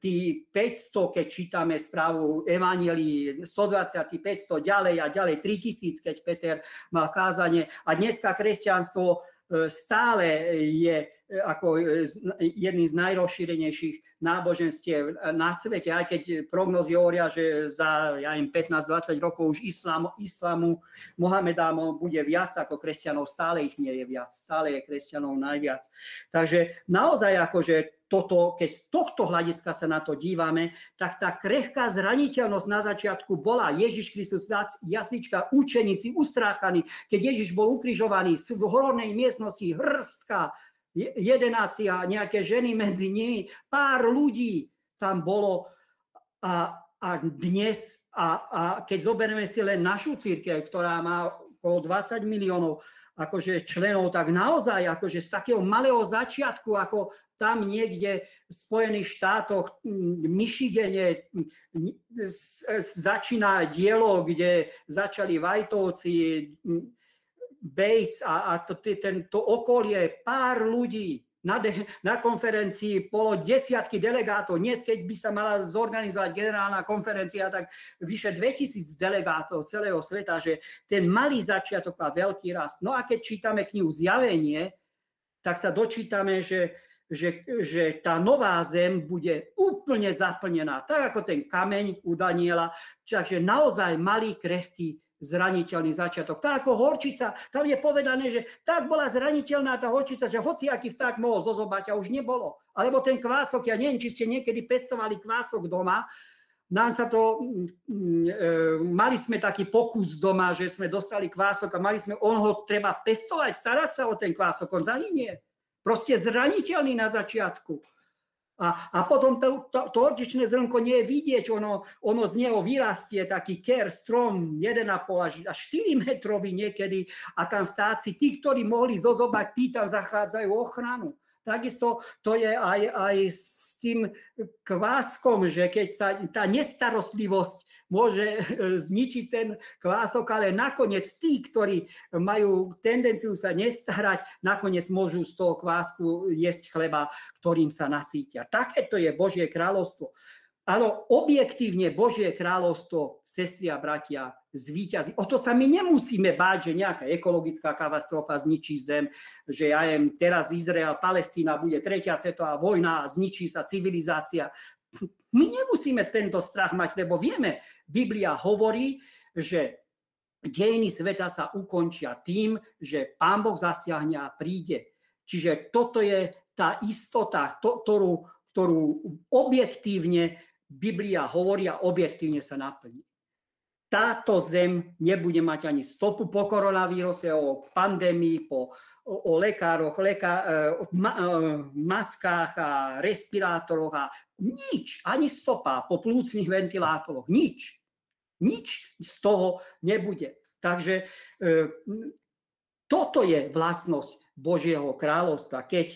[0.03, 6.55] tí 500, keď čítame správu Evangelii, 120, 500, ďalej a ďalej, 3000, keď Peter
[6.91, 7.71] mal kázanie.
[7.87, 10.25] A dneska kresťanstvo E, stále
[10.73, 12.05] je ako e,
[12.39, 19.57] jedný z najrozšírenejších náboženstiev na svete, aj keď prognozy hovoria, že za ja 15-20 rokov
[19.57, 20.79] už islamu, islamu
[21.19, 25.83] Mohamedámov bude viac ako kresťanov, stále ich nie je viac, stále je kresťanov najviac.
[26.31, 31.89] Takže naozaj akože toto, keď z tohto hľadiska sa na to dívame, tak tá krehká
[31.89, 34.45] zraniteľnosť na začiatku bola Ježiš Kristus,
[34.85, 40.53] jaslička, učeníci, ustráchaní, keď Ježiš bol ukrižovaný v hornej miestnosti, hrstka,
[40.95, 45.67] jedenáci a nejaké ženy medzi nimi, pár ľudí tam bolo
[46.39, 46.71] a,
[47.03, 52.85] a dnes, a, a keď zoberieme si len našu církev, ktorá má okolo 20 miliónov
[53.19, 59.83] akože členov, tak naozaj akože z takého malého začiatku, ako tam niekde v Spojených štátoch,
[59.83, 61.27] v Michigane
[62.95, 66.15] začína dielo, kde začali Vajtovci,
[67.65, 68.77] Bates a, a to,
[69.25, 74.57] to okolie, pár ľudí, na, de, na konferencii bolo desiatky delegátov.
[74.57, 77.69] Dnes, keď by sa mala zorganizovať generálna konferencia, tak
[78.01, 80.57] vyše 2000 delegátov celého sveta, že
[80.89, 82.81] ten malý začiatok a veľký rast.
[82.81, 84.73] No a keď čítame knihu Zjavenie,
[85.45, 86.73] tak sa dočítame, že,
[87.05, 92.73] že, že tá nová zem bude úplne zaplnená, tak ako ten kameň u Daniela.
[93.05, 96.43] Takže naozaj malý, krehký zraniteľný začiatok.
[96.43, 101.19] Tak ako horčica, tam je povedané, že tak bola zraniteľná tá horčica, že hociaký vták
[101.19, 102.59] mohol zozobať a už nebolo.
[102.75, 106.03] Alebo ten kvások, ja neviem, či ste niekedy pestovali kvások doma,
[106.65, 108.33] nám sa to, mm, e,
[108.81, 112.89] mali sme taký pokus doma, že sme dostali kvások a mali sme, on ho treba
[113.05, 115.37] pestovať, starať sa o ten kvások, on zahynie.
[115.85, 117.77] Proste zraniteľný na začiatku.
[118.55, 122.63] A, a potom to, to, to orčičné zrnko nie je vidieť, ono, ono z neho
[122.63, 124.87] vyrastie taký ker, strom 1,5
[125.19, 127.03] až, až 4 metrový niekedy
[127.35, 131.19] a tam vtáci, tí, ktorí mohli zozobať, tí tam zachádzajú ochranu.
[131.43, 134.07] Takisto to je aj, aj s tým
[134.63, 137.64] kváskom, že keď sa tá nestarostlivosť
[137.95, 138.39] môže e,
[138.83, 141.87] zničiť ten kvások, ale nakoniec tí, ktorí
[142.19, 147.07] majú tendenciu sa nestarať, nakoniec môžu z toho kvásku jesť chleba,
[147.39, 148.43] ktorým sa nasítia.
[148.43, 150.11] Takéto je Božie kráľovstvo.
[150.65, 155.13] Áno, objektívne Božie kráľovstvo, sestri a bratia, zvýťazí.
[155.21, 159.05] O to sa my nemusíme báť, že nejaká ekologická katastrofa zničí zem,
[159.45, 164.49] že ja jem teraz Izrael, Palestína, bude tretia svetová vojna a zničí sa civilizácia.
[165.35, 168.99] My nemusíme tento strach mať, lebo vieme, Biblia hovorí,
[169.35, 169.83] že
[170.39, 174.95] dejiny sveta sa ukončia tým, že Pán Boh zasiahne a príde.
[175.25, 178.13] Čiže toto je tá istota, to, ktorú,
[178.53, 178.81] ktorú
[179.33, 183.03] objektívne Biblia hovorí a objektívne sa naplní
[183.85, 188.73] táto zem nebude mať ani stopu po koronavíruse, o pandémii, po,
[189.05, 190.45] o, o lekároch, leká, e,
[190.97, 191.23] ma, e,
[191.77, 194.09] maskách a respirátoroch a
[194.41, 197.77] nič, ani stopa po plúcnych ventilátoroch, nič.
[198.43, 200.35] Nič z toho nebude.
[200.59, 201.05] Takže
[201.39, 201.53] e,
[202.89, 205.63] toto je vlastnosť Božieho kráľovstva.
[205.63, 205.87] Keď,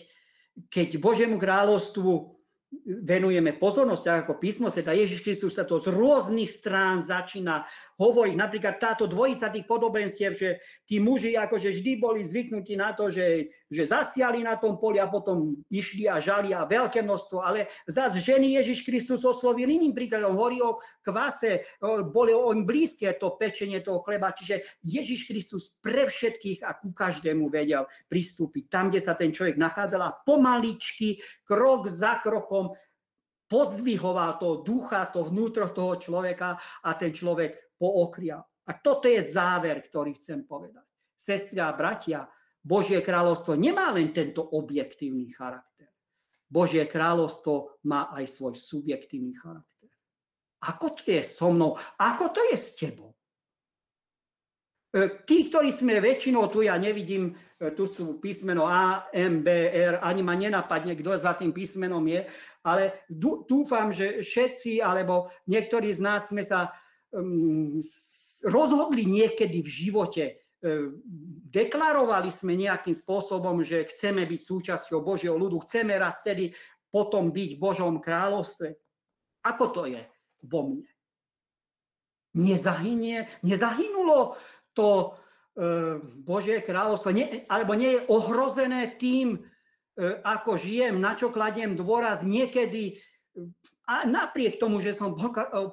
[0.72, 2.39] keď Božiemu kráľovstvu
[2.86, 7.66] venujeme pozornosť, tak ako písmo sveta, Ježiš Kristus sa to z rôznych strán začína
[8.00, 8.34] hovoriť.
[8.34, 10.56] Napríklad táto dvojica tých podobenstiev, že
[10.88, 15.12] tí muži akože vždy boli zvyknutí na to, že, že zasiali na tom poli a
[15.12, 20.32] potom išli a žali a veľké množstvo, ale zase ženy Ježiš Kristus oslovil iným príkladom.
[20.32, 21.68] Hovorí o kvase,
[22.08, 27.52] boli on blízke to pečenie toho chleba, čiže Ježiš Kristus pre všetkých a ku každému
[27.52, 32.72] vedel pristúpiť tam, kde sa ten človek nachádzal a pomaličky, krok za krokom
[33.50, 36.54] pozdvihoval toho ducha, to vnútro toho človeka
[36.86, 38.44] a ten človek pookrial.
[38.68, 40.84] A toto je záver, ktorý chcem povedať.
[41.16, 42.28] Sestri a bratia,
[42.60, 45.88] Božie kráľovstvo nemá len tento objektívny charakter.
[46.44, 49.88] Božie kráľovstvo má aj svoj subjektívny charakter.
[50.60, 51.72] Ako to je so mnou?
[51.96, 53.16] Ako to je s tebou?
[54.90, 59.48] E, tí, ktorí sme väčšinou tu, ja nevidím, e, tu sú písmeno A, M, B,
[59.70, 62.26] R, ani ma nenapadne, kto za tým písmenom je,
[62.66, 63.06] ale
[63.46, 66.74] dúfam, že všetci, alebo niektorí z nás sme sa
[68.46, 70.24] rozhodli niekedy v živote,
[70.62, 70.98] um,
[71.50, 76.54] deklarovali sme nejakým spôsobom, že chceme byť súčasťou Božieho ľudu, chceme raz tedy
[76.90, 78.74] potom byť v Božom kráľovstve.
[79.46, 80.02] Ako to je
[80.46, 80.88] vo mne?
[82.30, 84.38] Nezahynie, nezahynulo
[84.70, 85.18] to
[85.58, 89.42] e, Božie kráľovstvo, nie, alebo nie je ohrozené tým,
[90.24, 92.96] ako žijem, na čo kladiem dôraz niekedy,
[93.90, 95.18] a napriek tomu, že som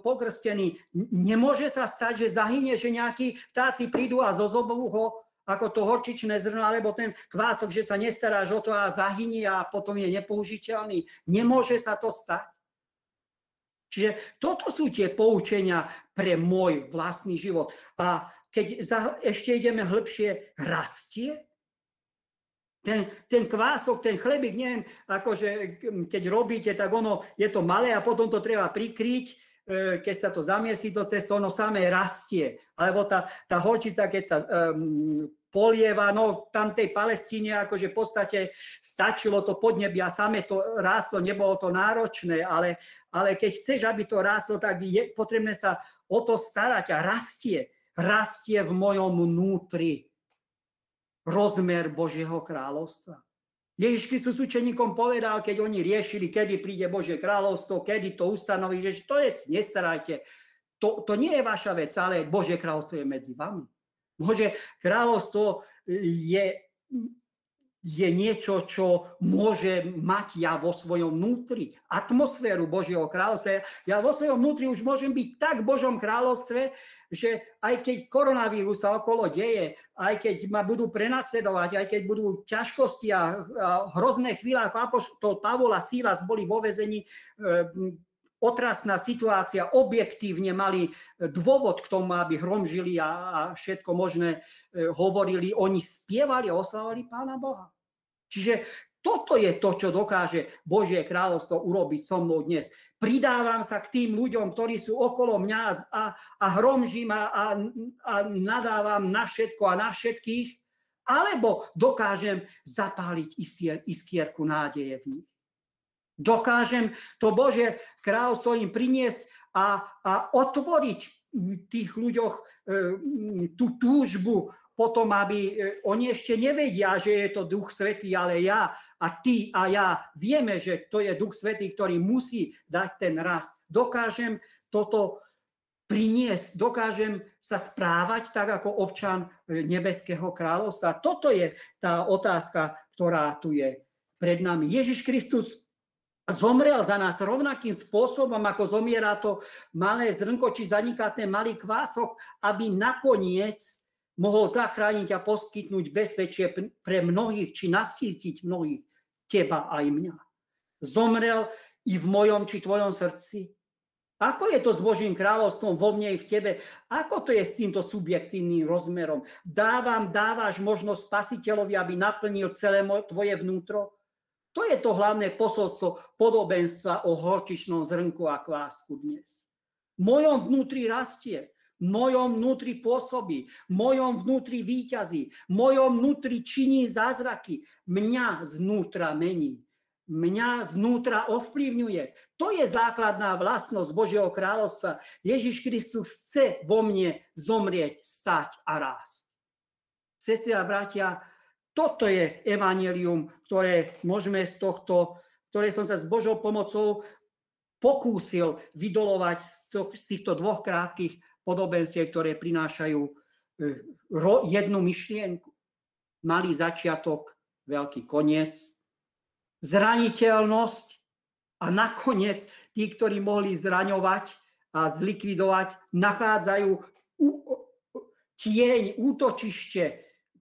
[0.02, 0.82] pokrstený,
[1.14, 5.06] nemôže sa stať, že zahynie, že nejakí vtáci prídu a zozobu ho
[5.48, 9.64] ako to horčičné zrno, alebo ten kvások, že sa nestaráš o to a zahynie a
[9.64, 11.08] potom je nepoužiteľný.
[11.32, 12.52] Nemôže sa to stať.
[13.88, 17.72] Čiže toto sú tie poučenia pre môj vlastný život.
[17.96, 21.47] A keď za, ešte ideme hĺbšie, rastie?
[22.82, 28.00] Ten, ten kvások, ten chlebík, neviem, akože keď robíte, tak ono je to malé a
[28.00, 29.36] potom to treba prikryť, e,
[30.00, 32.56] keď sa to zamiesí do cestu, ono samé rastie.
[32.80, 34.38] Alebo tá, tá horčica, keď sa
[34.72, 38.40] um, polieva, no tam tej Palestíne akože v podstate
[38.80, 42.80] stačilo to podnebia, same to rástlo, nebolo to náročné, ale,
[43.12, 47.68] ale keď chceš, aby to rástlo, tak je potrebné sa o to starať a rastie
[47.98, 50.07] rastie v mojom vnútri
[51.28, 53.20] rozmer Božieho kráľovstva.
[53.78, 59.06] Ježiš Kristus učeníkom povedal, keď oni riešili, kedy príde Bože kráľovstvo, kedy to ustanoví, že
[59.06, 60.26] to je, nestarajte.
[60.82, 63.68] To, to nie je vaša vec, ale Bože kráľovstvo je medzi vami.
[64.18, 66.58] Bože kráľovstvo je
[67.88, 71.72] je niečo, čo môže mať ja vo svojom vnútri.
[71.88, 73.64] Atmosféru Božieho kráľovstva.
[73.88, 76.76] Ja vo svojom vnútri už môžem byť tak v Božom kráľovstve,
[77.08, 82.44] že aj keď koronavírus sa okolo deje, aj keď ma budú prenasledovať, aj keď budú
[82.44, 83.48] ťažkosti a,
[83.96, 87.08] hrozné chvíle, ako apostol Pavol a Sílas boli vo vezení, e,
[88.44, 94.44] otrasná situácia, objektívne mali dôvod k tomu, aby hromžili a, a všetko možné
[94.76, 95.56] e, hovorili.
[95.56, 97.77] Oni spievali a oslavovali Pána Boha.
[98.28, 98.54] Čiže
[99.08, 102.68] toto je to, čo dokáže Božie kráľovstvo urobiť so mnou dnes.
[103.00, 105.62] Pridávam sa k tým ľuďom, ktorí sú okolo mňa
[105.96, 106.04] a,
[106.44, 107.44] a hromžím a, a,
[108.04, 110.60] a nadávam na všetko a na všetkých,
[111.08, 115.28] alebo dokážem zapáliť iskier, iskierku nádeje v nich.
[116.18, 119.24] Dokážem to Božie kráľovstvo im priniesť
[119.56, 121.00] a, a otvoriť
[121.70, 122.42] tých ľuďoch e,
[123.54, 128.70] tú túžbu potom, aby e, oni ešte nevedia, že je to Duch Svetý, ale ja
[129.02, 133.58] a ty a ja vieme, že to je Duch Svetý, ktorý musí dať ten rast.
[133.66, 134.38] Dokážem
[134.70, 135.26] toto
[135.90, 141.02] priniesť, dokážem sa správať tak ako občan e, Nebeského kráľovstva.
[141.02, 143.82] Toto je tá otázka, ktorá tu je
[144.22, 144.70] pred nami.
[144.70, 145.66] Ježiš Kristus
[146.30, 149.42] zomrel za nás rovnakým spôsobom, ako zomiera to
[149.74, 152.14] malé zrnko či zanikatné malý kvások,
[152.46, 153.87] aby nakoniec
[154.18, 156.50] mohol zachrániť a poskytnúť bezpečie
[156.82, 158.84] pre mnohých, či nasítiť mnohých,
[159.30, 160.16] teba aj mňa.
[160.82, 161.50] Zomrel
[161.88, 163.54] i v mojom či tvojom srdci.
[164.18, 166.52] Ako je to s Božím kráľovstvom vo mne i v tebe?
[166.90, 169.22] Ako to je s týmto subjektívnym rozmerom?
[169.46, 173.94] Dávam, dávaš možnosť spasiteľovi, aby naplnil celé tvoje vnútro?
[174.58, 179.46] To je to hlavné posolstvo podobenstva o horčičnom zrnku a kvásku dnes.
[180.02, 188.46] V mojom vnútri rastie mojom vnútri pôsobí, mojom vnútri výťazí, mojom vnútri činí zázraky, mňa
[188.46, 189.62] znútra mení,
[190.08, 192.36] mňa znútra ovplyvňuje.
[192.40, 195.04] To je základná vlastnosť Božieho kráľovstva.
[195.22, 199.28] Ježiš Kristus chce vo mne zomrieť, stať a rásť.
[200.18, 201.22] Sestri a bratia,
[201.78, 205.22] toto je evanelium, ktoré môžeme z tohto,
[205.54, 207.06] ktoré som sa s Božou pomocou
[207.78, 209.46] pokúsil vydolovať
[209.94, 213.12] z týchto dvoch krátkých podobenstiev, ktoré prinášajú e,
[214.52, 215.48] jednu myšlienku.
[216.28, 217.32] Malý začiatok,
[217.72, 218.60] veľký koniec,
[219.64, 220.88] zraniteľnosť
[221.64, 222.44] a nakoniec
[222.76, 224.36] tí, ktorí mohli zraňovať
[224.76, 226.72] a zlikvidovať, nachádzajú
[228.38, 229.84] tieň, útočište,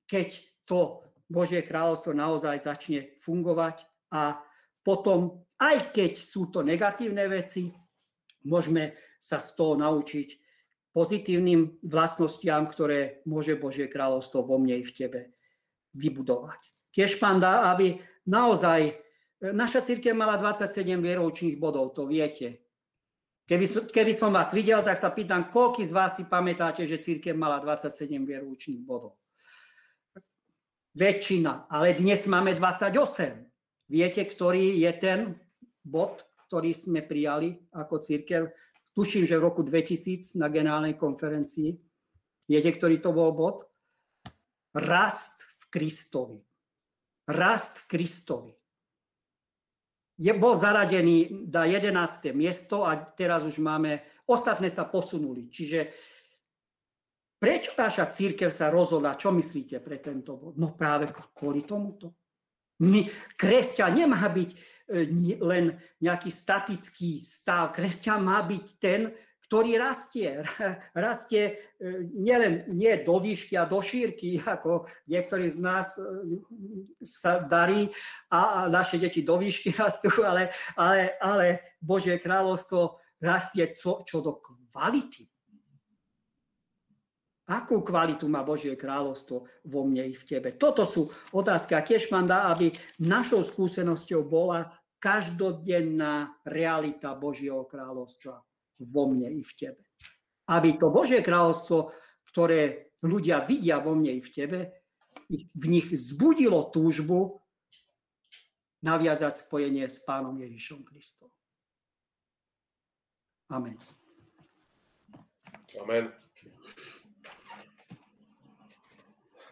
[0.04, 0.28] keď
[0.68, 4.38] to Božie kráľovstvo naozaj začne fungovať a
[4.84, 7.72] potom, aj keď sú to negatívne veci,
[8.46, 10.28] môžeme sa z toho naučiť
[10.96, 15.20] pozitívnym vlastnostiam, ktoré môže Božie kráľovstvo vo mne i v tebe
[15.92, 16.56] vybudovať.
[16.88, 18.96] Tiež pán dá, aby naozaj,
[19.44, 22.64] naša církev mala 27 vieroučných bodov, to viete.
[23.44, 27.36] Keby, keby som vás videl, tak sa pýtam, koľko z vás si pamätáte, že církev
[27.36, 29.20] mala 27 vieroučných bodov.
[30.96, 33.44] Väčšina, ale dnes máme 28.
[33.92, 35.36] Viete, ktorý je ten
[35.84, 38.48] bod, ktorý sme prijali ako církev
[38.96, 41.76] tuším, že v roku 2000 na generálnej konferencii.
[42.48, 43.68] Viete, ktorý to bol bod?
[44.72, 46.38] Rast v Kristovi.
[47.28, 48.52] Rast v Kristovi.
[50.16, 52.32] Je, bol zaradený na 11.
[52.32, 55.52] miesto a teraz už máme, ostatné sa posunuli.
[55.52, 55.92] Čiže
[57.36, 60.56] prečo naša církev sa rozhodla, čo myslíte pre tento bod?
[60.56, 62.16] No práve kvôli tomuto.
[62.80, 63.04] My,
[63.36, 64.75] kresťan nemá byť
[65.42, 67.74] len nejaký statický stav.
[67.74, 69.10] Kresťan má byť ten,
[69.46, 70.42] ktorý rastie.
[70.94, 71.52] Rastie e,
[72.10, 76.02] nielen nie do výšky a do šírky, ako niektorí z nás e,
[77.06, 77.86] sa darí
[78.30, 81.46] a naše deti do výšky rastú, ale, ale, ale
[81.78, 85.30] Božie kráľovstvo rastie čo, čo do kvality.
[87.46, 90.58] Akú kvalitu má Božie kráľovstvo vo mne i v tebe?
[90.58, 94.66] Toto sú otázky a tiež mám dá, aby našou skúsenosťou bola
[94.98, 98.40] každodenná realita Božieho kráľovstva
[98.92, 99.82] vo mne i v tebe.
[100.46, 101.92] Aby to Božie kráľovstvo,
[102.30, 104.60] ktoré ľudia vidia vo mne i v tebe,
[105.54, 107.42] v nich zbudilo túžbu
[108.86, 111.32] naviazať spojenie s Pánom Ježišom Kristom.
[113.50, 113.74] Amen.
[115.82, 116.14] Amen.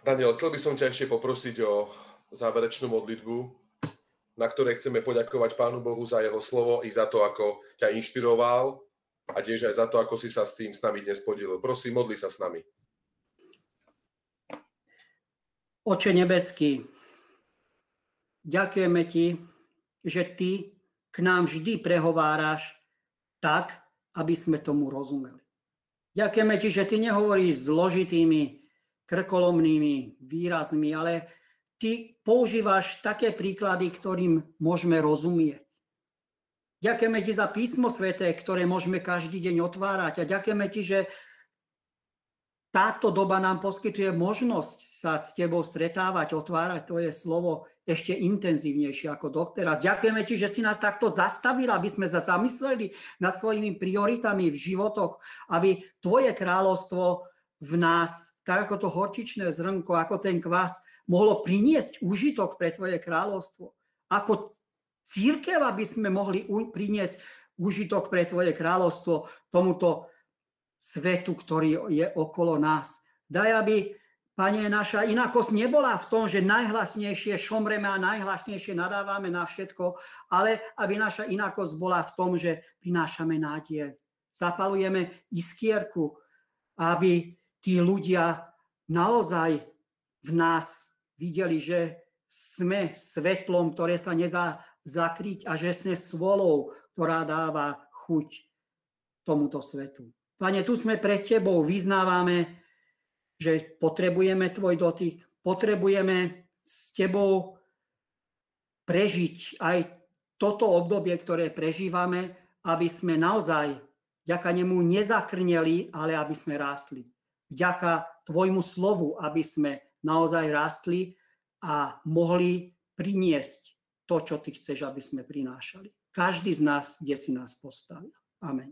[0.05, 1.89] Daniel, chcel by som ťa ešte poprosiť o
[2.31, 3.64] záverečnú modlitbu
[4.35, 8.83] na ktoré chceme poďakovať Pánu Bohu za jeho slovo i za to, ako ťa inšpiroval
[9.31, 11.63] a tiež aj za to, ako si sa s tým s nami dnes podelil.
[11.63, 12.61] Prosím, modli sa s nami.
[15.85, 16.81] Oče nebeský,
[18.41, 19.37] ďakujeme ti,
[20.01, 20.73] že ty
[21.13, 22.73] k nám vždy prehováraš
[23.39, 23.77] tak,
[24.17, 25.45] aby sme tomu rozumeli.
[26.17, 28.65] Ďakujeme ti, že ty nehovoríš zložitými,
[29.05, 31.29] krkolomnými výrazmi, ale
[31.85, 35.61] ty používaš také príklady, ktorým môžeme rozumieť.
[36.81, 41.05] Ďakujeme ti za písmo sveté, ktoré môžeme každý deň otvárať a ďakujeme ti, že
[42.73, 49.29] táto doba nám poskytuje možnosť sa s tebou stretávať, otvárať tvoje slovo ešte intenzívnejšie ako
[49.29, 49.85] doteraz.
[49.85, 54.57] Ďakujeme ti, že si nás takto zastavil, aby sme sa zamysleli nad svojimi prioritami v
[54.57, 55.21] životoch,
[55.53, 57.29] aby tvoje kráľovstvo
[57.61, 62.97] v nás, tak ako to horčičné zrnko, ako ten kvas, mohlo priniesť užitok pre tvoje
[63.01, 63.73] kráľovstvo.
[64.13, 64.55] Ako
[65.05, 67.21] církev, aby sme mohli priniesť
[67.61, 70.09] užitok pre tvoje kráľovstvo tomuto
[70.81, 73.01] svetu, ktorý je okolo nás.
[73.25, 73.77] Daj, aby,
[74.35, 79.95] Pane, naša inakosť nebola v tom, že najhlasnejšie šomreme a najhlasnejšie nadávame na všetko,
[80.35, 83.95] ale aby naša inakosť bola v tom, že prinášame nádej.
[84.35, 86.19] Zapalujeme iskierku,
[86.83, 87.31] aby
[87.63, 88.43] tí ľudia
[88.91, 89.63] naozaj
[90.27, 90.94] v nás
[91.25, 97.73] videli, že sme svetlom, ktoré sa nezá zakryť a že sme svolou, ktorá dáva
[98.05, 98.29] chuť
[99.25, 100.13] tomuto svetu.
[100.37, 102.61] Pane, tu sme pred Tebou, vyznávame,
[103.41, 107.57] že potrebujeme Tvoj dotyk, potrebujeme s Tebou
[108.85, 109.79] prežiť aj
[110.37, 112.37] toto obdobie, ktoré prežívame,
[112.69, 113.73] aby sme naozaj
[114.29, 117.09] vďaka nemu nezakrneli, ale aby sme rástli.
[117.49, 121.17] Vďaka Tvojmu slovu, aby sme naozaj rástli
[121.65, 123.63] a mohli priniesť
[124.05, 125.89] to, čo ty chceš, aby sme prinášali.
[126.15, 128.13] Každý z nás, kde si nás postavil.
[128.45, 128.71] Amen.